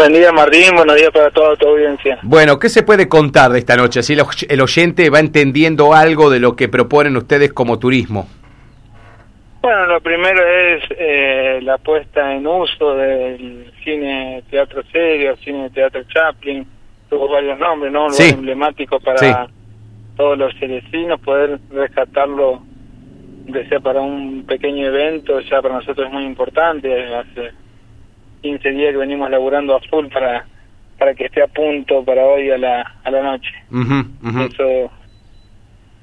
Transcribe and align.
Buen 0.00 0.14
día 0.14 0.32
Martín, 0.32 0.74
buenos 0.74 0.96
días 0.96 1.10
para 1.10 1.30
toda 1.30 1.54
tu 1.56 1.68
audiencia. 1.68 2.18
Bueno, 2.22 2.58
¿qué 2.58 2.70
se 2.70 2.82
puede 2.82 3.06
contar 3.06 3.52
de 3.52 3.58
esta 3.58 3.76
noche? 3.76 4.00
Así 4.00 4.16
el 4.48 4.60
oyente 4.62 5.10
va 5.10 5.20
entendiendo 5.20 5.92
algo 5.92 6.30
de 6.30 6.40
lo 6.40 6.56
que 6.56 6.70
proponen 6.70 7.18
ustedes 7.18 7.52
como 7.52 7.78
turismo. 7.78 8.26
Bueno, 9.60 9.84
lo 9.84 10.00
primero 10.00 10.40
es 10.42 10.84
eh, 10.98 11.60
la 11.62 11.76
puesta 11.76 12.34
en 12.34 12.46
uso 12.46 12.94
del 12.94 13.70
cine 13.84 14.42
teatro 14.48 14.82
serio, 14.90 15.36
cine 15.44 15.68
teatro 15.68 16.02
Chaplin, 16.04 16.66
tuvo 17.10 17.28
varios 17.28 17.58
nombres, 17.58 17.92
¿no? 17.92 18.06
Un 18.06 18.12
lugar 18.12 18.28
emblemático 18.30 19.00
para 19.00 19.48
todos 20.16 20.38
los 20.38 20.54
celestinos, 20.58 21.20
poder 21.20 21.60
rescatarlo, 21.70 22.62
que 23.52 23.68
sea 23.68 23.80
para 23.80 24.00
un 24.00 24.46
pequeño 24.46 24.86
evento, 24.86 25.40
ya 25.40 25.60
para 25.60 25.74
nosotros 25.74 26.06
es 26.06 26.12
muy 26.14 26.24
importante, 26.24 27.14
hace 27.14 27.52
15 28.40 28.70
días 28.70 28.92
que 28.92 28.98
venimos 28.98 29.30
laburando 29.30 29.76
a 29.76 29.80
full 29.80 30.06
para 30.08 30.46
para 30.98 31.14
que 31.14 31.24
esté 31.24 31.42
a 31.42 31.46
punto 31.46 32.04
para 32.04 32.26
hoy 32.26 32.50
a 32.50 32.58
la, 32.58 32.82
a 33.02 33.10
la 33.10 33.22
noche. 33.22 33.50
Eso, 33.70 34.92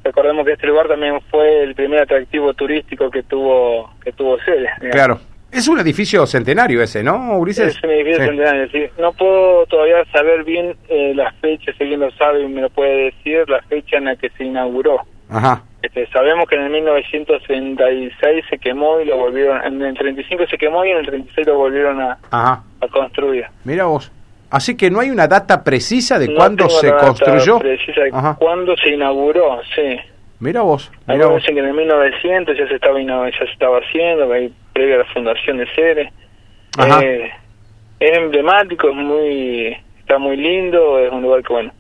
recordemos 0.04 0.44
que 0.44 0.54
este 0.54 0.66
lugar 0.66 0.88
también 0.88 1.22
fue 1.30 1.64
el 1.64 1.76
primer 1.76 2.02
atractivo 2.02 2.54
turístico 2.56 3.12
que 3.12 3.22
tuvo 3.22 3.92
que 4.04 4.12
tuvo 4.12 4.40
sede. 4.40 4.70
Claro. 4.92 5.20
Es 5.52 5.68
un 5.68 5.80
edificio 5.80 6.26
centenario 6.26 6.82
ese, 6.82 7.04
¿no, 7.04 7.38
Ulises? 7.38 7.78
Es 7.78 7.84
un 7.84 7.92
edificio 7.92 8.26
centenario, 8.26 8.70
sí. 8.70 8.84
No 9.00 9.14
puedo 9.14 9.66
todavía 9.68 10.04
saber 10.12 10.44
bien 10.44 10.76
eh, 10.90 11.14
la 11.16 11.32
fecha, 11.34 11.72
si 11.78 11.84
alguien 11.84 12.02
lo 12.02 12.12
sabe 12.12 12.44
y 12.44 12.48
me 12.48 12.62
lo 12.62 12.70
puede 12.70 13.06
decir, 13.06 13.48
la 13.50 13.62
fecha 13.64 13.98
en 13.98 14.06
la 14.06 14.16
que 14.18 14.30
se 14.32 14.44
inauguró. 14.44 15.02
Ajá. 15.30 15.64
Este, 15.88 16.06
sabemos 16.08 16.50
que 16.50 16.56
en 16.56 16.64
el 16.64 16.70
1936 16.70 18.44
se 18.50 18.58
quemó 18.58 19.00
y 19.00 19.06
lo 19.06 19.16
volvieron, 19.16 19.64
en 19.64 19.82
el 19.82 19.98
35 19.98 20.46
se 20.50 20.58
quemó 20.58 20.84
y 20.84 20.90
en 20.90 20.98
el 20.98 21.06
36 21.06 21.48
lo 21.48 21.56
volvieron 21.56 22.02
a, 22.02 22.18
a 22.30 22.88
construir. 22.92 23.46
Mira 23.64 23.86
vos. 23.86 24.12
Así 24.50 24.76
que 24.76 24.92
no 24.92 25.00
hay 25.00 25.10
una 25.12 25.28
data 25.28 25.64
precisa 25.64 26.20
de 26.20 26.34
cuándo 26.36 26.68
se 26.70 26.94
construyó. 26.94 27.60
precisa 27.60 28.02
de 28.02 28.12
cuándo 28.38 28.76
se 28.76 28.90
inauguró, 28.90 29.62
sí. 29.74 29.98
Mira 30.42 30.62
vos. 30.62 30.92
Mira 31.08 31.28
vos. 31.28 31.44
que 31.44 31.52
en 31.52 31.66
el 31.66 31.74
1900 31.74 32.58
ya 32.58 32.68
se 32.68 32.76
estaba 32.76 33.00
ya 33.02 33.38
se 33.38 33.46
estaba 33.46 33.80
haciendo, 33.80 34.28
previa 34.74 34.96
a 34.96 34.98
la 35.00 35.06
fundación 35.06 35.58
de 35.58 35.68
Ceres. 35.74 36.14
Eh, 37.02 37.32
es 38.00 38.18
emblemático, 38.18 38.90
es 38.90 38.96
muy 38.96 39.78
está 40.00 40.18
muy 40.18 40.36
lindo, 40.36 41.00
es 41.00 41.12
un 41.14 41.22
lugar 41.22 41.44
que 41.44 41.54
bueno, 41.54 41.72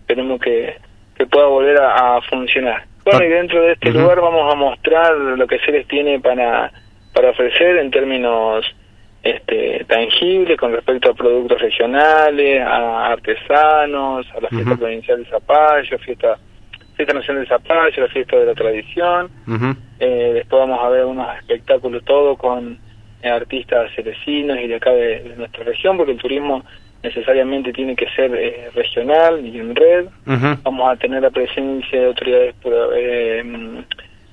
esperemos 0.00 0.40
que, 0.40 0.76
que 1.16 1.26
pueda 1.26 1.46
volver 1.46 1.76
a 1.80 2.20
funcionar. 2.22 2.84
Bueno, 3.10 3.24
y 3.24 3.28
dentro 3.28 3.62
de 3.62 3.72
este 3.72 3.90
lugar 3.90 4.20
vamos 4.20 4.52
a 4.52 4.56
mostrar 4.56 5.14
lo 5.16 5.46
que 5.46 5.58
Ceres 5.60 5.88
tiene 5.88 6.20
para, 6.20 6.70
para 7.14 7.30
ofrecer 7.30 7.78
en 7.78 7.90
términos 7.90 8.66
este, 9.22 9.84
tangibles 9.88 10.58
con 10.58 10.72
respecto 10.72 11.10
a 11.10 11.14
productos 11.14 11.60
regionales, 11.60 12.60
a 12.60 13.06
artesanos, 13.06 14.26
a 14.36 14.40
la 14.40 14.48
fiesta 14.48 14.76
provincial 14.76 15.24
de 15.24 15.30
Zapallo, 15.30 15.98
fiesta, 15.98 16.38
fiesta 16.96 17.14
nacional 17.14 17.44
de 17.44 17.48
Zapallo, 17.48 18.02
la 18.02 18.08
fiesta 18.08 18.36
de 18.36 18.46
la 18.46 18.54
tradición. 18.54 19.30
eh, 20.00 20.32
después 20.34 20.60
vamos 20.60 20.78
a 20.82 20.88
ver 20.90 21.06
unos 21.06 21.34
espectáculos 21.38 22.04
todo 22.04 22.36
con 22.36 22.78
eh, 23.22 23.28
artistas 23.28 23.90
cerecinos 23.96 24.58
y 24.58 24.68
de 24.68 24.76
acá 24.76 24.92
de 24.92 25.34
nuestra 25.36 25.64
región, 25.64 25.96
porque 25.96 26.12
el 26.12 26.18
turismo 26.18 26.62
necesariamente 27.02 27.72
tiene 27.72 27.94
que 27.94 28.08
ser 28.10 28.34
eh, 28.34 28.70
regional 28.74 29.44
y 29.44 29.58
en 29.58 29.74
red. 29.74 30.06
Vamos 30.62 30.92
a 30.92 30.96
tener 30.96 31.22
la 31.22 31.30
presencia 31.30 32.00
de 32.00 32.06
autoridades 32.06 32.54
eh, 32.96 33.84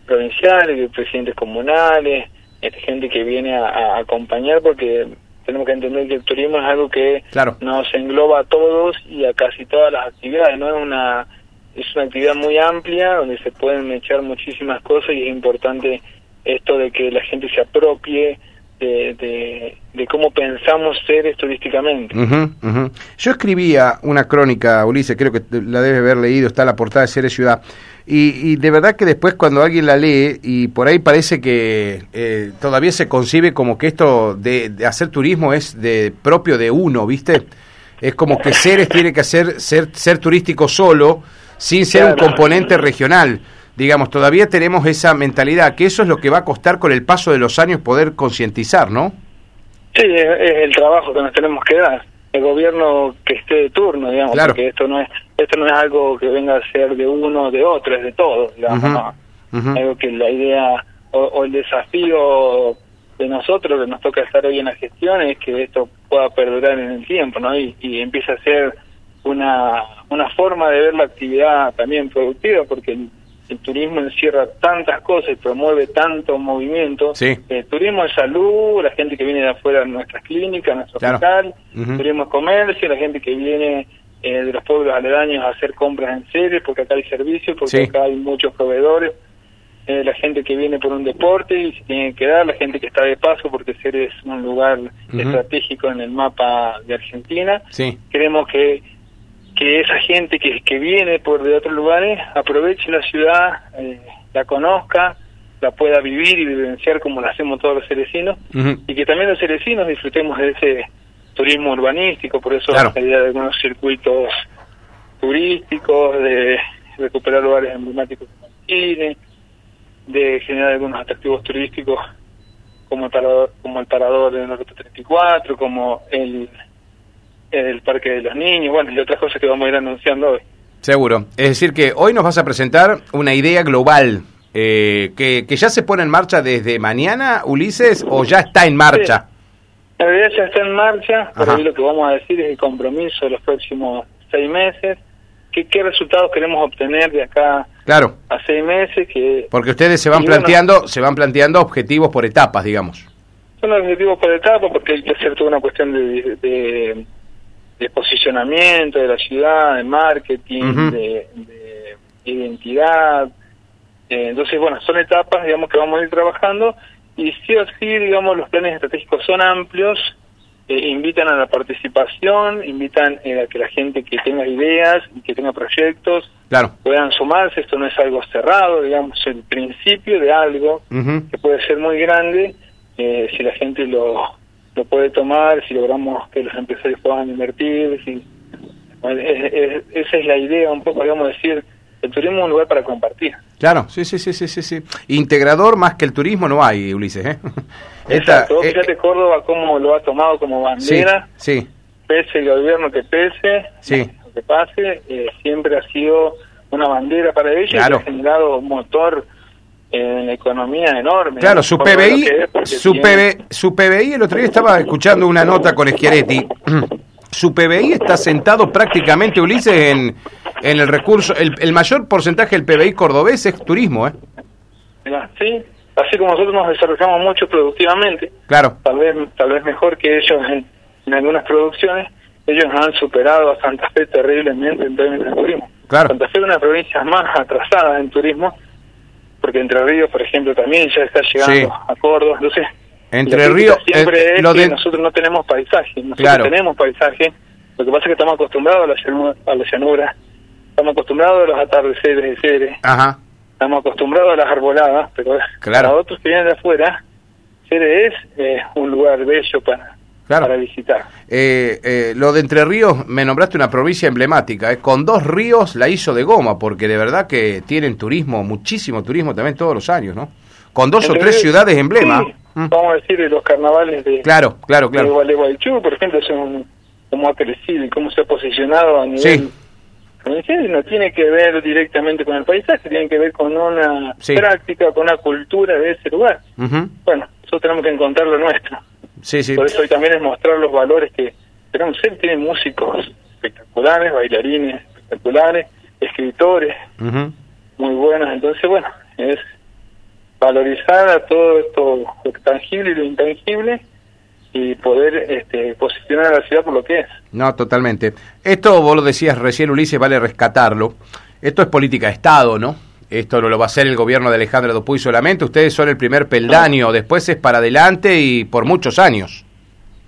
provinciales, 0.06 0.78
de 0.78 0.90
presidentes 0.90 1.36
comunales, 1.36 2.30
este, 2.62 2.80
gente 2.82 3.10
que 3.10 3.24
viene 3.24 3.56
a, 3.56 3.98
acompañar 3.98 4.62
porque 4.62 5.08
tenemos 5.46 5.68
que 5.68 5.74
entender 5.74 6.08
que 6.08 6.16
el 6.16 6.24
turismo 6.24 6.58
es 6.58 6.64
algo 6.64 6.90
que 6.90 7.24
nos 7.62 7.94
engloba 7.94 8.40
a 8.40 8.44
todos 8.46 8.96
y 9.08 9.26
a 9.26 9.34
casi 9.34 9.66
todas 9.66 9.92
las 9.94 10.08
actividades, 10.08 10.58
no 10.58 10.68
es 10.70 10.82
una 10.82 11.28
es 11.76 11.94
una 11.94 12.06
actividad 12.06 12.36
muy 12.36 12.58
amplia 12.58 13.16
donde 13.16 13.38
se 13.40 13.52
pueden 13.52 13.92
echar 13.92 14.22
muchísimas 14.22 14.82
cosas 14.82 15.10
y 15.10 15.24
es 15.24 15.28
importante 15.28 16.02
esto 16.46 16.78
de 16.78 16.90
que 16.90 17.12
la 17.12 17.22
gente 17.22 17.50
se 17.50 17.62
apropie 17.62 18.40
de, 18.80 19.78
de, 19.94 20.08
cómo 20.08 20.32
pensamos 20.32 20.98
seres 21.08 21.38
turísticamente. 21.38 22.16
Yo 23.18 23.32
escribía 23.32 24.00
una 24.04 24.26
crónica, 24.26 24.86
Ulises, 24.86 25.16
creo 25.16 25.32
que 25.32 25.42
la 25.50 25.82
debes 25.82 26.00
haber 26.00 26.18
leído, 26.18 26.48
está 26.48 26.66
la 26.66 26.76
portada 26.76 27.06
de 27.06 27.08
Seres 27.08 27.34
Ciudad, 27.34 27.62
y, 28.06 28.52
y, 28.52 28.56
de 28.58 28.70
verdad 28.70 28.96
que 28.96 29.06
después 29.06 29.34
cuando 29.34 29.64
alguien 29.64 29.86
la 29.86 29.98
lee, 29.98 30.40
y 30.44 30.68
por 30.68 30.88
ahí 30.88 31.00
parece 31.00 31.42
que 31.42 32.04
eh, 32.14 32.52
todavía 32.62 32.92
se 32.92 33.08
concibe 33.08 33.54
como 33.54 33.78
que 33.78 33.88
esto 33.88 34.36
de, 34.36 34.72
hacer 34.86 35.08
turismo 35.08 35.54
es 35.54 35.82
de 35.82 36.14
propio 36.22 36.58
de 36.58 36.70
uno, 36.70 37.08
¿viste? 37.08 37.44
Es 38.02 38.14
como 38.14 38.38
que 38.38 38.54
Seres 38.54 38.90
tiene 38.90 39.12
que 39.12 39.22
hacer 39.22 39.60
ser, 39.60 39.90
ser 39.94 40.20
turístico 40.20 40.68
solo, 40.68 41.24
sin 41.58 41.86
ser 41.86 42.06
un 42.06 42.18
componente 42.18 42.78
regional 42.78 43.40
digamos, 43.76 44.10
todavía 44.10 44.48
tenemos 44.48 44.86
esa 44.86 45.14
mentalidad, 45.14 45.76
que 45.76 45.86
eso 45.86 46.02
es 46.02 46.08
lo 46.08 46.18
que 46.18 46.30
va 46.30 46.40
a 46.40 46.46
costar 46.46 46.80
con 46.80 46.92
el 46.92 47.04
paso 47.04 47.32
de 47.32 47.38
los 47.38 47.60
años 47.60 47.82
poder 47.82 48.16
concientizar, 48.16 48.92
¿no? 48.92 49.12
Sí, 49.94 50.06
es, 50.06 50.28
el 50.40 50.76
trabajo 50.76 51.14
que 51.14 51.22
nos 51.22 51.34
tenemos 51.34 51.64
que 51.64 51.78
dar. 51.78 52.04
El 52.34 52.42
gobierno 52.42 53.16
que 53.26 53.36
esté 53.36 53.56
de 53.56 53.70
turno, 53.70 54.12
digamos, 54.12 54.38
porque 54.38 54.68
esto 54.68 54.88
no 54.88 55.00
es 55.00 55.10
esto 55.38 55.58
no 55.60 55.66
es 55.66 55.72
algo 55.72 56.18
que 56.18 56.28
venga 56.28 56.58
a 56.58 56.72
ser 56.72 56.96
de 56.96 57.08
uno 57.08 57.44
o 57.44 57.52
de 57.52 57.64
otro, 57.64 57.96
es 57.96 58.04
de 58.04 58.12
todos, 58.14 58.56
digamos, 58.56 59.14
Algo 59.54 59.98
que 59.98 60.12
la 60.12 60.30
idea 60.30 60.86
o, 61.12 61.46
el 61.46 61.52
desafío 61.52 62.76
de 63.18 63.28
nosotros 63.30 63.82
que 63.82 63.90
nos 63.90 64.02
toca 64.02 64.22
estar 64.22 64.46
hoy 64.46 64.60
en 64.60 64.66
la 64.66 64.76
gestión 64.76 65.22
es 65.22 65.38
que 65.38 65.64
esto 65.64 65.88
pueda 66.10 66.30
perdurar 66.30 66.78
en 66.78 66.92
el 66.92 67.06
tiempo, 67.06 67.40
¿no? 67.40 67.58
Y, 67.58 67.74
y 67.80 68.02
empieza 68.02 68.34
a 68.34 68.44
ser 68.44 68.76
una, 69.24 69.84
una 70.10 70.30
forma 70.32 70.70
de 70.70 70.82
ver 70.82 70.94
la 70.94 71.06
actividad 71.06 71.74
también 71.76 72.10
productiva, 72.10 72.64
porque 72.68 72.98
el 73.50 73.60
turismo 73.60 74.00
encierra 74.00 74.48
tantas 74.60 75.02
cosas 75.02 75.32
y 75.32 75.36
promueve 75.36 75.88
tanto 75.88 76.38
movimiento. 76.38 77.14
Sí. 77.14 77.38
El 77.48 77.66
turismo 77.66 78.04
de 78.04 78.10
salud, 78.14 78.84
la 78.84 78.92
gente 78.92 79.16
que 79.18 79.24
viene 79.24 79.42
de 79.42 79.50
afuera 79.50 79.82
de 79.82 79.88
nuestras 79.88 80.24
clínicas, 80.24 80.72
a 80.72 80.76
nuestro 80.76 80.98
hospital, 80.98 81.54
turismo 81.74 82.26
de 82.26 82.30
comercio, 82.30 82.90
la 82.90 82.98
gente 82.98 83.22
que 83.22 83.36
viene 83.36 83.88
eh, 84.24 84.44
de 84.44 84.52
los 84.52 84.64
pueblos 84.64 84.94
aledaños 84.94 85.44
a 85.44 85.50
hacer 85.50 85.74
compras 85.76 86.18
en 86.18 86.32
series, 86.32 86.64
porque 86.64 86.82
acá 86.82 86.96
hay 86.96 87.04
servicios, 87.04 87.56
porque 87.60 87.84
acá 87.84 88.04
hay 88.04 88.16
muchos 88.16 88.54
proveedores. 88.54 89.12
Eh, 89.88 90.04
la 90.04 90.16
gente 90.16 90.44
que 90.44 90.56
viene 90.56 90.80
por 90.80 90.92
un 90.92 91.04
deporte 91.04 91.56
y 91.56 91.72
se 91.74 91.84
tiene 91.84 92.10
que 92.14 92.26
quedar, 92.26 92.48
la 92.48 92.54
gente 92.54 92.80
que 92.80 92.88
está 92.88 93.04
de 93.04 93.18
paso 93.18 93.52
porque 93.52 93.76
Ceres 93.76 94.12
es 94.12 94.24
un 94.24 94.42
lugar 94.42 94.80
estratégico 95.14 95.92
en 95.92 96.02
el 96.02 96.10
mapa 96.10 96.82
de 96.88 96.96
Argentina. 96.96 97.62
Sí. 97.70 98.00
Queremos 98.10 98.48
que 98.48 98.82
que 99.56 99.80
esa 99.80 99.98
gente 100.00 100.38
que, 100.38 100.62
que 100.62 100.80
viene 100.80 101.20
por 101.20 101.44
de 101.44 101.56
otros 101.56 101.74
lugares 101.74 102.20
aproveche 102.36 102.92
la 102.92 103.02
ciudad, 103.04 103.64
eh, 103.78 104.02
la 104.34 104.44
conozca, 104.46 105.16
la 105.62 105.72
pueda 105.72 106.02
vivir 106.02 106.38
y 106.38 106.46
vivenciar 106.46 107.00
como 107.00 107.22
lo 107.22 107.28
hacemos 107.28 107.60
todos 107.60 107.76
los 107.76 107.88
cerecinos, 107.88 108.38
y 108.54 108.94
que 108.94 109.06
también 109.06 109.30
los 109.30 109.40
cerecinos 109.40 109.88
disfrutemos 109.88 110.38
de 110.38 110.50
ese 110.50 110.86
turismo 111.34 111.72
urbanístico, 111.72 112.42
por 112.42 112.54
eso 112.54 112.72
la 112.72 112.92
idea 113.00 113.20
de 113.20 113.28
algunos 113.28 113.58
circuitos 113.60 114.30
turísticos, 115.20 116.22
de 116.22 116.60
recuperar 116.98 117.42
lugares 117.42 117.74
emblemáticos 117.76 118.28
como 118.28 118.48
el 118.48 118.54
cine, 118.68 119.18
de 120.08 120.40
generar 120.42 120.74
algunos 120.74 121.00
atractivos 121.00 121.44
turísticos 121.44 122.00
como 122.90 123.06
el 123.06 123.12
parador, 123.12 123.54
como 123.62 123.80
el 123.80 123.88
parador 123.88 124.34
de 124.34 124.48
Norte 124.48 124.74
34, 124.74 125.58
como 125.58 126.04
el 126.12 126.50
el 127.60 127.82
Parque 127.82 128.10
de 128.10 128.22
los 128.22 128.36
Niños, 128.36 128.74
bueno, 128.74 128.92
y 128.92 129.00
otras 129.00 129.20
cosas 129.20 129.40
que 129.40 129.48
vamos 129.48 129.66
a 129.66 129.70
ir 129.70 129.76
anunciando 129.76 130.32
hoy. 130.32 130.40
Seguro. 130.82 131.26
Es 131.38 131.50
decir, 131.50 131.74
que 131.74 131.94
hoy 131.96 132.14
nos 132.14 132.24
vas 132.24 132.38
a 132.38 132.46
presentar 132.46 133.00
una 133.12 133.34
idea 133.34 133.64
global 133.64 134.22
eh, 134.54 135.12
que, 135.18 135.46
que 135.48 135.56
ya 135.56 135.70
se 135.70 135.84
pone 135.84 136.04
en 136.04 136.10
marcha 136.10 136.42
desde 136.42 136.80
mañana, 136.80 137.42
Ulises, 137.46 138.06
o 138.08 138.24
ya 138.24 138.40
está 138.40 138.66
en 138.66 138.76
marcha. 138.76 139.28
La 139.98 140.06
idea 140.06 140.30
ya 140.30 140.44
está 140.44 140.62
en 140.62 140.74
marcha, 140.74 141.32
pero 141.36 141.58
lo 141.58 141.74
que 141.74 141.82
vamos 141.82 142.10
a 142.10 142.14
decir 142.14 142.40
es 142.40 142.52
el 142.52 142.58
compromiso 142.58 143.26
de 143.26 143.32
los 143.32 143.42
próximos 143.42 144.06
seis 144.30 144.50
meses. 144.50 144.98
¿Qué, 145.52 145.66
qué 145.68 145.84
resultados 145.84 146.32
queremos 146.34 146.66
obtener 146.66 147.12
de 147.12 147.24
acá 147.24 147.66
claro. 147.86 148.18
a 148.30 148.38
seis 148.46 148.64
meses? 148.64 149.08
Que, 149.08 149.48
Porque 149.50 149.72
ustedes 149.72 150.02
se 150.02 150.10
van 150.10 150.24
planteando 150.26 150.88
se 150.88 151.00
van 151.00 151.16
planteando 151.16 151.62
objetivos 151.62 152.10
por 152.10 152.26
etapas, 152.26 152.66
digamos. 152.66 153.08
Son 153.62 153.72
objetivos 153.72 154.20
por 154.20 154.32
etapas 154.34 154.70
porque 154.72 154.94
hay 154.94 155.04
que 155.04 155.12
hacer 155.12 155.34
toda 155.36 155.50
una 155.50 155.62
cuestión 155.62 155.94
de 155.94 156.36
de 156.42 157.06
posicionamiento 157.94 159.00
de 159.00 159.08
la 159.08 159.18
ciudad, 159.18 159.76
de 159.76 159.84
marketing, 159.84 160.92
de, 160.92 161.28
identidad. 162.26 163.30
Eh, 164.10 164.30
entonces, 164.30 164.60
bueno, 164.60 164.80
son 164.82 164.98
etapas, 164.98 165.46
digamos, 165.46 165.70
que 165.70 165.78
vamos 165.78 166.00
a 166.00 166.04
ir 166.04 166.10
trabajando 166.10 166.76
y 167.16 167.32
sí 167.46 167.56
o 167.56 167.66
sí, 167.80 167.86
digamos, 167.86 168.36
los 168.36 168.50
planes 168.50 168.74
estratégicos 168.74 169.24
son 169.26 169.42
amplios, 169.42 170.00
eh, 170.68 170.88
invitan 170.88 171.28
a 171.28 171.36
la 171.36 171.46
participación, 171.46 172.64
invitan 172.64 173.20
eh, 173.24 173.42
a 173.42 173.48
que 173.48 173.60
la 173.60 173.68
gente 173.68 174.04
que 174.04 174.18
tenga 174.20 174.48
ideas 174.48 175.04
y 175.16 175.22
que 175.22 175.36
tenga 175.36 175.54
proyectos 175.54 176.32
puedan 176.84 177.12
sumarse. 177.12 177.62
Esto 177.62 177.78
no 177.78 177.86
es 177.86 177.98
algo 178.00 178.24
cerrado, 178.32 178.82
digamos, 178.82 179.20
el 179.28 179.44
principio 179.44 180.20
de 180.20 180.32
algo 180.32 180.82
que 180.90 181.38
puede 181.38 181.66
ser 181.68 181.78
muy 181.78 182.00
grande 182.00 182.56
si 182.98 183.44
la 183.44 183.52
gente 183.52 183.86
lo 183.86 184.38
lo 184.76 184.86
puede 184.86 185.10
tomar, 185.10 185.66
si 185.68 185.74
logramos 185.74 186.30
que 186.30 186.44
los 186.44 186.54
empresarios 186.54 187.00
puedan 187.00 187.30
invertir, 187.30 188.02
si, 188.04 188.24
esa 189.94 190.18
es 190.18 190.26
la 190.26 190.38
idea, 190.38 190.72
un 190.72 190.84
poco, 190.84 191.04
digamos, 191.04 191.28
decir, 191.28 191.64
el 192.02 192.12
turismo 192.12 192.40
es 192.40 192.44
un 192.44 192.50
lugar 192.52 192.68
para 192.68 192.84
compartir. 192.84 193.34
Claro, 193.58 193.88
sí, 193.90 194.04
sí, 194.04 194.20
sí, 194.20 194.34
sí, 194.34 194.48
sí, 194.48 194.62
sí. 194.62 194.82
Integrador 195.08 195.78
más 195.78 195.96
que 195.96 196.06
el 196.06 196.14
turismo 196.14 196.48
no 196.48 196.64
hay, 196.64 196.94
Ulises, 196.94 197.26
¿eh? 197.26 197.40
Exacto, 198.10 198.64
eh, 198.64 198.70
fíjate 198.70 198.98
Córdoba 198.98 199.44
cómo 199.44 199.80
lo 199.80 199.96
ha 199.96 200.02
tomado 200.02 200.38
como 200.38 200.62
bandera, 200.62 201.28
sí, 201.38 201.68
pese 202.06 202.40
el 202.40 202.50
gobierno 202.50 202.92
que 202.92 203.04
pese, 203.04 203.66
sí. 203.80 204.12
lo 204.26 204.34
que 204.34 204.42
pase, 204.42 205.02
eh, 205.08 205.28
siempre 205.42 205.78
ha 205.78 205.82
sido 205.88 206.36
una 206.70 206.88
bandera 206.88 207.32
para 207.34 207.54
ellos 207.54 207.74
y 207.74 207.78
ha 207.78 208.00
generado 208.02 208.58
un 208.58 208.68
motor 208.68 209.26
en 209.92 210.28
la 210.28 210.34
economía 210.34 210.92
enorme. 210.98 211.40
Claro, 211.40 211.64
su 211.64 211.78
PBI, 211.78 212.28
su, 212.64 212.94
su 213.50 213.76
PBI, 213.76 214.14
el 214.14 214.22
otro 214.22 214.38
día 214.38 214.48
estaba 214.48 214.80
escuchando 214.80 215.28
una 215.28 215.46
nota 215.46 215.74
con 215.74 215.88
Schiaretti, 215.88 216.48
su 217.32 217.54
PBI 217.54 217.94
está 217.94 218.18
sentado 218.18 218.72
prácticamente, 218.72 219.42
Ulises, 219.42 219.74
en, 219.74 220.16
en 220.62 220.80
el 220.80 220.88
recurso, 220.88 221.34
el, 221.36 221.74
mayor 221.74 222.08
porcentaje 222.08 222.58
del 222.60 222.66
PBI 222.66 222.94
cordobés 222.94 223.46
es 223.46 223.64
turismo, 223.64 224.08
¿eh? 224.08 224.14
sí, 225.38 225.64
así 225.96 226.18
como 226.18 226.32
nosotros 226.32 226.54
nos 226.54 226.68
desarrollamos 226.70 227.22
mucho 227.22 227.48
productivamente, 227.48 228.32
claro. 228.48 228.78
tal 228.84 228.98
vez, 228.98 229.16
tal 229.38 229.52
vez 229.52 229.64
mejor 229.64 229.98
que 229.98 230.18
ellos 230.18 230.42
en, 230.50 230.66
en 231.06 231.14
algunas 231.14 231.44
producciones, 231.46 232.08
ellos 232.48 232.66
han 232.72 232.94
superado 232.94 233.52
a 233.52 233.62
Santa 233.62 233.90
Fe 233.90 234.06
terriblemente 234.08 234.86
en 234.86 234.96
términos 234.96 235.26
de 235.26 235.42
turismo. 235.42 235.70
Claro. 235.88 236.10
Santa 236.10 236.28
Fe 236.28 236.40
es 236.40 236.44
una 236.44 236.60
provincia 236.60 237.04
más 237.04 237.40
atrasada 237.40 238.00
en 238.00 238.10
turismo, 238.10 238.56
porque 239.46 239.60
Entre 239.60 239.80
Ríos, 239.86 240.10
por 240.10 240.24
ejemplo, 240.24 240.56
también 240.56 240.90
ya 240.90 241.04
está 241.04 241.22
llegando 241.22 241.72
a 241.88 241.96
Córdoba, 241.98 242.38
entonces... 242.42 242.66
Entre 243.12 243.48
Ríos... 243.50 243.78
Siempre 243.86 244.38
es 244.38 244.42
que 244.42 244.70
nosotros 244.70 245.00
no 245.00 245.12
tenemos 245.12 245.46
paisaje, 245.46 246.02
nosotros 246.02 246.50
tenemos 246.50 246.76
paisaje, 246.76 247.32
lo 247.78 247.86
que 247.86 247.92
pasa 247.92 248.00
es 248.00 248.06
que 248.06 248.12
estamos 248.14 248.34
acostumbrados 248.34 248.86
a 248.86 248.88
la 248.88 248.96
llanura, 248.96 249.36
a 249.46 249.56
la 249.56 249.66
llanura 249.72 250.16
estamos 250.70 250.94
acostumbrados 250.94 251.44
a 251.44 251.52
los 251.52 251.60
atardeceres 251.60 252.24
de 252.24 252.36
Ceres, 252.42 252.78
Ajá. 252.82 253.20
estamos 253.54 253.82
acostumbrados 253.82 254.34
a 254.34 254.36
las 254.36 254.48
arboladas, 254.48 255.12
pero 255.16 255.38
claro. 255.60 255.90
para 255.90 256.02
otros 256.02 256.20
que 256.22 256.30
vienen 256.30 256.48
de 256.48 256.54
afuera, 256.54 257.04
Ceres 257.70 258.14
es 258.14 258.30
eh, 258.38 258.62
un 258.74 258.90
lugar 258.90 259.24
bello 259.26 259.62
para 259.62 259.95
para 260.28 260.56
visitar. 260.56 261.06
Eh, 261.28 261.80
eh, 261.84 262.14
lo 262.16 262.34
de 262.34 262.40
Entre 262.42 262.64
Ríos, 262.66 263.06
me 263.08 263.26
nombraste 263.26 263.58
una 263.58 263.70
provincia 263.70 264.08
emblemática, 264.08 264.72
eh. 264.72 264.78
con 264.80 265.06
dos 265.06 265.26
ríos 265.26 265.76
la 265.76 265.88
hizo 265.88 266.14
de 266.14 266.24
goma, 266.24 266.58
porque 266.58 266.88
de 266.88 266.98
verdad 266.98 267.28
que 267.28 267.62
tienen 267.66 267.98
turismo, 267.98 268.44
muchísimo 268.44 269.04
turismo 269.04 269.36
también 269.36 269.56
todos 269.56 269.74
los 269.74 269.90
años, 269.90 270.16
¿no? 270.16 270.30
Con 270.74 270.92
dos 270.92 271.10
o 271.10 271.14
tres 271.14 271.40
ciudades 271.40 271.78
emblema. 271.78 272.22
Mm. 272.54 272.70
Vamos 272.70 272.92
a 272.92 272.96
decir, 272.96 273.20
los 273.30 273.44
carnavales 273.44 274.04
de, 274.04 274.22
claro, 274.22 274.58
claro, 274.66 274.90
claro. 274.90 275.08
de 275.08 275.14
Gualeguaychú, 275.14 275.82
por 275.82 275.94
ejemplo, 275.94 276.22
son 276.22 276.66
cómo 277.10 277.30
ha 277.30 277.34
crecido 277.34 277.86
y 277.86 277.90
cómo 277.90 278.10
se 278.12 278.22
ha 278.22 278.26
posicionado 278.26 279.02
a 279.02 279.06
nivel 279.06 279.50
y 280.26 280.68
no 280.68 280.84
tiene 280.84 281.12
que 281.12 281.30
ver 281.30 281.62
directamente 281.62 282.26
con 282.26 282.36
el 282.36 282.46
paisaje, 282.46 282.90
tiene 282.90 283.08
que 283.08 283.20
ver 283.20 283.32
con 283.32 283.56
una 283.56 284.16
práctica, 284.26 284.92
con 284.92 285.04
una 285.04 285.18
cultura 285.18 285.78
de 285.78 285.92
ese 285.92 286.10
lugar. 286.10 286.40
Bueno, 286.58 287.28
nosotros 287.44 287.62
tenemos 287.62 287.84
que 287.84 287.90
encontrar 287.90 288.28
lo 288.28 288.38
nuestro. 288.40 288.80
Por 289.56 289.66
eso 289.66 289.82
hoy 289.82 289.88
también 289.88 290.14
es 290.14 290.22
mostrar 290.22 290.60
los 290.60 290.72
valores 290.72 291.12
que 291.14 291.34
tenemos. 291.72 291.98
Él 292.04 292.18
tiene 292.20 292.38
músicos 292.38 293.12
espectaculares, 293.34 294.14
bailarines 294.14 294.82
espectaculares, 294.82 295.68
escritores 296.00 296.76
muy 297.78 297.96
buenos. 297.96 298.30
Entonces, 298.32 298.70
bueno, 298.70 298.88
es 299.18 299.40
valorizar 300.40 301.10
a 301.10 301.26
todo 301.26 301.60
esto, 301.60 302.14
lo 302.24 302.32
tangible 302.44 302.92
y 302.92 302.96
lo 302.96 303.04
intangible, 303.04 303.82
y 304.54 304.76
poder 304.76 305.30
este, 305.30 305.74
posicionar 305.76 306.28
a 306.28 306.40
la 306.40 306.48
ciudad 306.48 306.64
por 306.64 306.74
lo 306.74 306.84
que 306.84 307.00
es. 307.00 307.08
No, 307.32 307.54
totalmente. 307.56 308.14
Esto, 308.44 308.82
vos 308.82 308.96
lo 308.96 309.02
decías 309.02 309.38
recién, 309.38 309.70
Ulises, 309.70 310.00
vale 310.00 310.20
rescatarlo. 310.20 310.94
Esto 311.42 311.62
es 311.62 311.68
política 311.68 312.08
de 312.08 312.14
Estado, 312.14 312.58
¿no? 312.58 312.76
Esto 313.10 313.42
no 313.42 313.50
lo 313.50 313.58
va 313.58 313.66
a 313.66 313.68
hacer 313.68 313.88
el 313.88 313.96
gobierno 313.96 314.30
de 314.30 314.36
Alejandro 314.36 314.74
Dupuy 314.74 315.00
solamente, 315.00 315.46
ustedes 315.46 315.74
son 315.74 315.90
el 315.90 315.98
primer 315.98 316.28
peldaño, 316.28 316.92
después 316.92 317.28
es 317.30 317.36
para 317.36 317.60
adelante 317.60 318.20
y 318.20 318.46
por 318.46 318.66
muchos 318.66 318.98
años. 318.98 319.46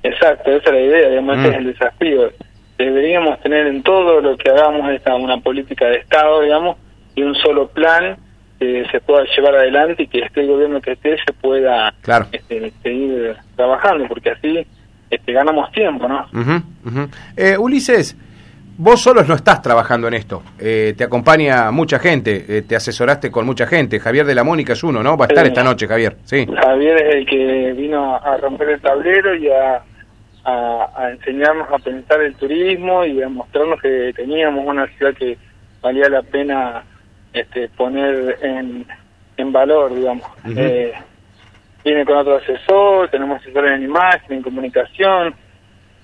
Exacto, 0.03 0.51
esa 0.51 0.69
es 0.69 0.73
la 0.73 0.81
idea, 0.81 1.21
mm. 1.21 1.45
es 1.45 1.55
el 1.55 1.65
desafío. 1.65 2.31
Deberíamos 2.77 3.39
tener 3.41 3.67
en 3.67 3.83
todo 3.83 4.21
lo 4.21 4.37
que 4.37 4.49
hagamos 4.49 4.89
esta, 4.91 5.15
una 5.15 5.37
política 5.39 5.85
de 5.87 5.97
Estado, 5.97 6.41
digamos, 6.41 6.77
y 7.15 7.23
un 7.23 7.35
solo 7.35 7.67
plan 7.67 8.17
que 8.59 8.85
se 8.91 8.99
pueda 9.01 9.23
llevar 9.35 9.55
adelante 9.55 10.03
y 10.03 10.07
que 10.07 10.19
este 10.19 10.45
gobierno 10.45 10.81
que 10.81 10.93
esté 10.93 11.17
se 11.25 11.33
pueda 11.33 11.93
este, 12.31 12.71
seguir 12.81 13.35
trabajando, 13.55 14.07
porque 14.07 14.31
así 14.31 14.65
este, 15.09 15.31
ganamos 15.33 15.71
tiempo, 15.71 16.07
¿no? 16.07 16.25
Eh, 17.35 17.57
Ulises, 17.57 18.15
Vos 18.79 19.01
solos 19.01 19.27
no 19.27 19.33
estás 19.33 19.59
trabajando 19.59 20.07
en 20.07 20.13
esto, 20.13 20.43
eh, 20.59 20.93
te 20.95 21.03
acompaña 21.03 21.71
mucha 21.71 21.97
gente, 21.97 22.45
eh, 22.47 22.61
te 22.61 22.75
asesoraste 22.75 23.31
con 23.31 23.43
mucha 23.43 23.65
gente. 23.65 23.99
Javier 23.99 24.23
de 24.23 24.35
la 24.35 24.43
Mónica 24.43 24.73
es 24.73 24.83
uno, 24.83 25.01
¿no? 25.01 25.17
Va 25.17 25.25
a 25.25 25.27
estar 25.29 25.47
esta 25.47 25.63
noche, 25.63 25.87
Javier. 25.87 26.17
Sí. 26.25 26.45
Javier 26.45 27.01
es 27.01 27.15
el 27.15 27.25
que 27.25 27.73
vino 27.73 28.15
a 28.15 28.37
romper 28.37 28.69
el 28.69 28.79
tablero 28.81 29.33
y 29.35 29.49
a, 29.49 29.81
a, 30.45 31.09
enseñarnos 31.09 31.67
a 31.71 31.79
pensar 31.79 32.21
el 32.21 32.35
turismo 32.35 33.03
y 33.03 33.19
a 33.19 33.29
mostrarnos 33.29 33.81
que 33.81 34.13
teníamos 34.15 34.63
una 34.67 34.85
ciudad 34.95 35.15
que 35.15 35.39
valía 35.81 36.07
la 36.07 36.21
pena 36.21 36.83
este, 37.33 37.69
poner 37.69 38.37
en, 38.43 38.85
en 39.37 39.51
valor, 39.51 39.95
digamos. 39.95 40.27
eh, 40.55 40.93
viene 41.83 42.05
con 42.05 42.17
otro 42.17 42.35
asesor, 42.37 43.09
tenemos 43.09 43.41
asesores 43.41 43.71
en 43.71 43.83
imagen, 43.85 44.37
en 44.37 44.43
comunicación, 44.43 45.33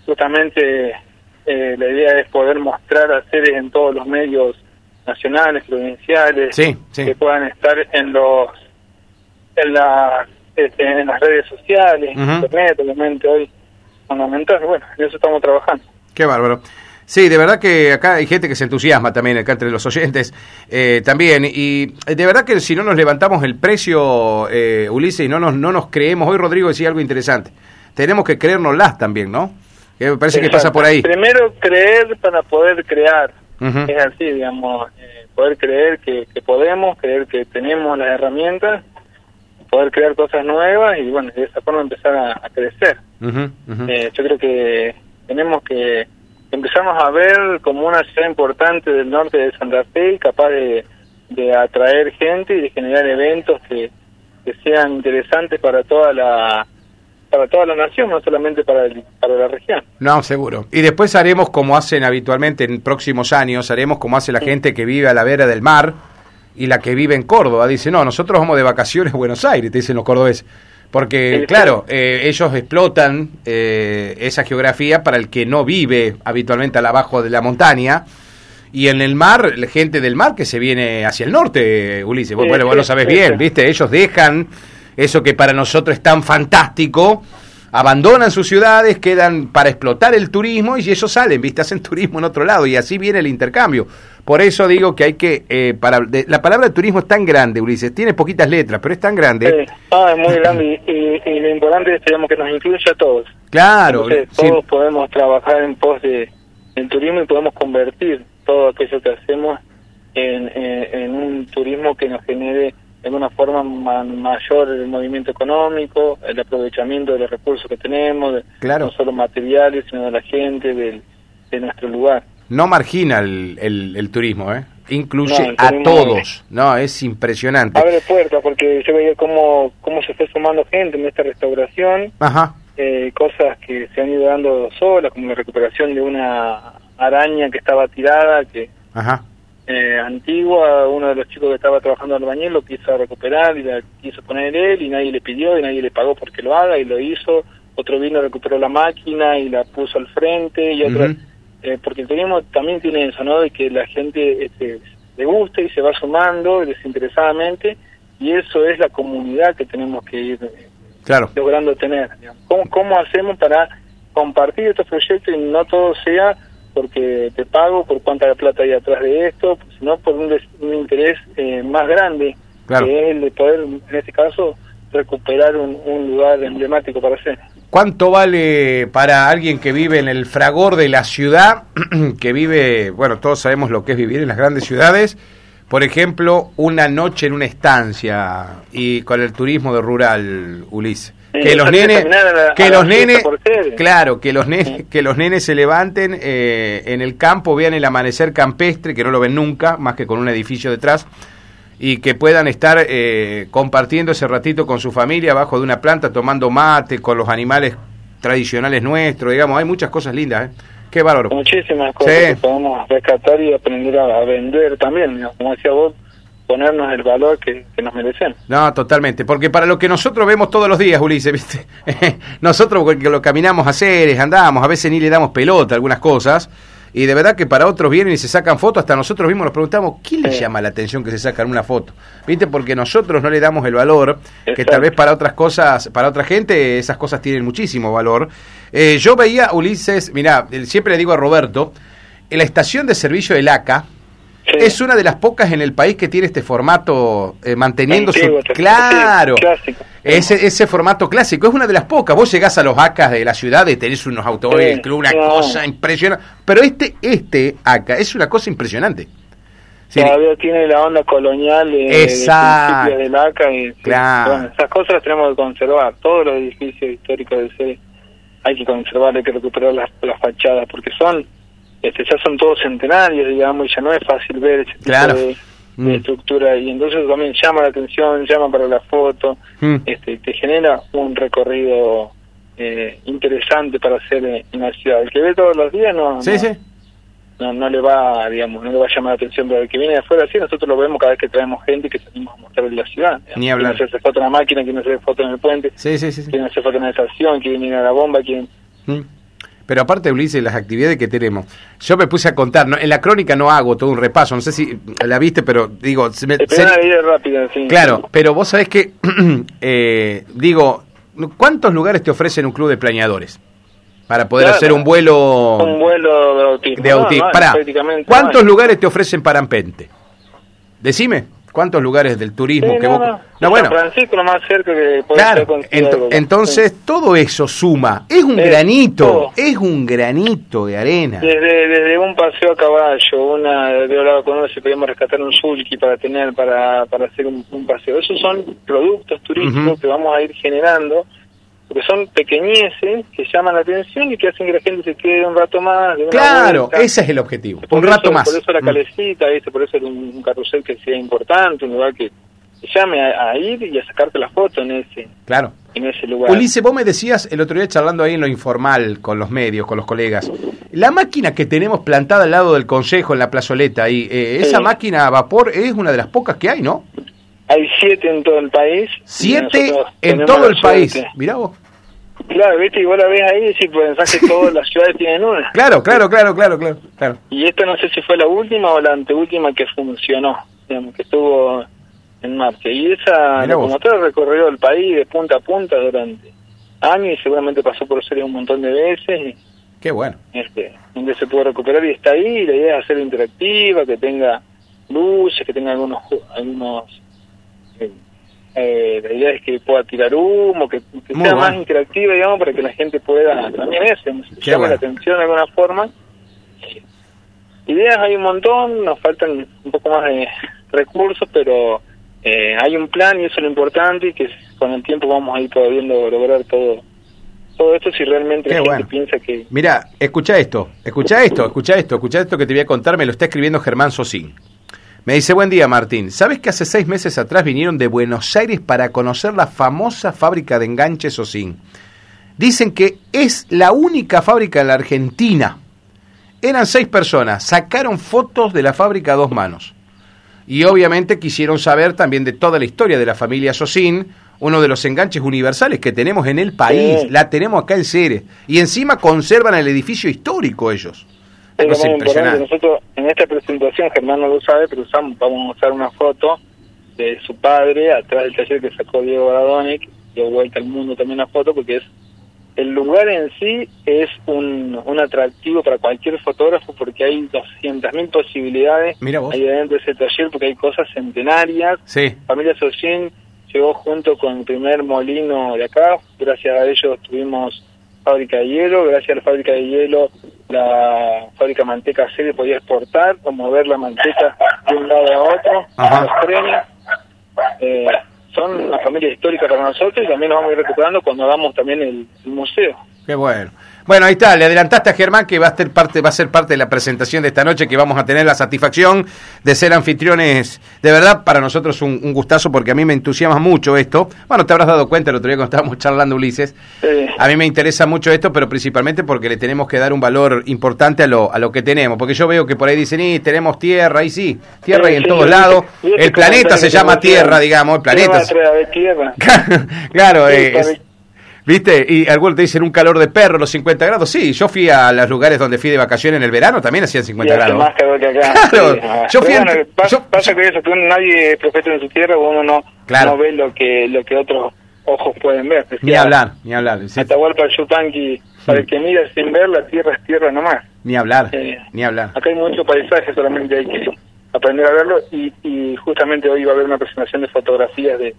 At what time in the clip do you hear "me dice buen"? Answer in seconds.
425.06-425.50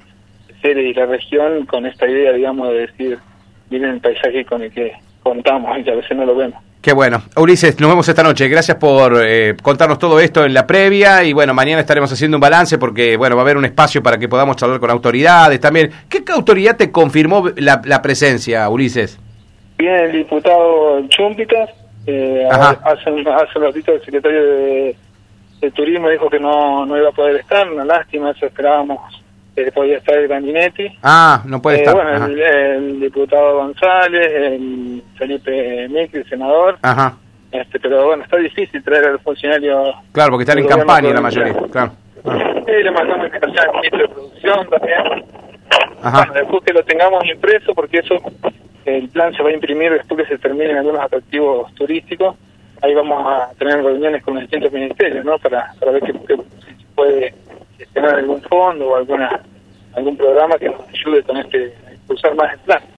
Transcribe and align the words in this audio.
y 0.70 0.94
la 0.94 1.06
región 1.06 1.66
con 1.66 1.86
esta 1.86 2.08
idea, 2.08 2.32
digamos, 2.32 2.68
de 2.68 2.86
decir, 2.86 3.18
miren 3.70 3.90
el 3.90 4.00
paisaje 4.00 4.44
con 4.44 4.62
el 4.62 4.72
que 4.72 4.92
contamos 5.22 5.78
y 5.84 5.90
a 5.90 5.94
veces 5.94 6.16
no 6.16 6.24
lo 6.24 6.34
vemos. 6.34 6.62
Qué 6.80 6.92
bueno. 6.92 7.22
Ulises, 7.36 7.80
nos 7.80 7.88
vemos 7.88 8.06
esta 8.06 8.22
noche. 8.22 8.46
Gracias 8.46 8.76
por 8.76 9.14
eh, 9.24 9.56
contarnos 9.62 9.98
todo 9.98 10.20
esto 10.20 10.44
en 10.44 10.52
la 10.52 10.66
previa 10.66 11.24
y 11.24 11.32
bueno, 11.32 11.54
mañana 11.54 11.80
estaremos 11.80 12.12
haciendo 12.12 12.36
un 12.36 12.42
balance 12.42 12.76
porque 12.76 13.16
bueno, 13.16 13.36
va 13.36 13.42
a 13.42 13.44
haber 13.44 13.56
un 13.56 13.64
espacio 13.64 14.02
para 14.02 14.18
que 14.18 14.28
podamos 14.28 14.62
hablar 14.62 14.80
con 14.80 14.90
autoridades 14.90 15.58
también. 15.60 15.90
¿Qué 16.10 16.22
autoridad 16.30 16.76
te 16.76 16.92
confirmó 16.92 17.48
la, 17.56 18.02
presencia, 18.02 18.68
Ulises? 18.68 19.18
Viene 19.78 20.04
el 20.04 20.12
diputado 20.12 21.08
Chumpitas, 21.08 21.70
eh, 22.06 22.46
hace, 22.50 22.78
hace 22.84 23.10
un 23.10 23.24
ratito 23.24 23.92
el 23.92 24.04
secretario 24.04 24.44
de, 24.44 24.96
Turismo 25.74 26.10
dijo 26.10 26.28
que 26.28 26.38
no, 26.38 26.84
no 26.84 26.98
iba 26.98 27.08
a 27.08 27.12
poder 27.12 27.36
estar, 27.36 27.66
una 27.72 27.86
lástima, 27.86 28.32
eso 28.32 28.44
esperábamos 28.44 29.23
podía 29.74 29.98
estar 29.98 30.16
el 30.16 30.28
Grandinetti. 30.28 30.98
Ah, 31.02 31.42
no 31.46 31.62
puede 31.62 31.78
eh, 31.78 31.80
estar. 31.80 31.94
Bueno, 31.94 32.26
el, 32.26 33.00
diputado 33.00 33.58
González, 33.58 34.30
el 34.34 35.02
Felipe 35.16 35.88
Micri, 35.88 36.20
el 36.20 36.28
senador. 36.28 36.78
Ajá. 36.82 37.16
Este, 37.52 37.78
pero 37.78 38.06
bueno, 38.06 38.24
está 38.24 38.36
difícil 38.36 38.82
traer 38.82 39.06
a 39.06 39.12
los 39.12 39.22
funcionarios. 39.22 39.94
Claro, 40.12 40.32
porque 40.32 40.42
están 40.42 40.58
en 40.58 40.66
campaña 40.66 41.12
la 41.12 41.20
mayoría. 41.20 41.54
Claro. 41.70 41.92
Sí, 42.24 42.72
le 42.82 42.90
mandamos 42.90 43.26
el 43.26 43.72
ministro 43.72 43.98
de 43.98 44.08
producción 44.08 44.68
también. 44.70 45.24
Ajá. 46.02 46.18
Bueno, 46.18 46.32
después 46.34 46.64
que 46.64 46.72
lo 46.72 46.82
tengamos 46.84 47.24
impreso, 47.26 47.74
porque 47.74 47.98
eso, 47.98 48.16
el 48.84 49.08
plan 49.10 49.32
se 49.34 49.42
va 49.42 49.50
a 49.50 49.52
imprimir 49.52 49.92
después 49.92 50.26
que 50.26 50.34
se 50.34 50.38
terminen 50.38 50.78
algunos 50.78 51.00
atractivos 51.00 51.72
turísticos. 51.74 52.34
Ahí 52.82 52.92
vamos 52.92 53.24
a 53.24 53.50
tener 53.56 53.82
reuniones 53.82 54.22
con 54.24 54.34
los 54.34 54.42
distintos 54.42 54.72
ministerios, 54.72 55.24
¿no? 55.24 55.38
Para, 55.38 55.72
para 55.78 55.92
ver 55.92 56.02
qué, 56.02 56.12
qué 56.26 56.36
puede 56.94 57.34
gestionar 57.78 58.16
algún 58.16 58.42
fondo 58.42 58.88
o 58.88 58.96
alguna 58.96 59.40
algún 59.94 60.16
programa 60.16 60.58
que 60.58 60.68
nos 60.68 60.80
ayude 60.88 61.22
con 61.22 61.36
este 61.36 61.74
a 61.86 61.92
impulsar 61.92 62.34
más 62.34 62.52
el 62.52 62.58
plan. 62.60 62.82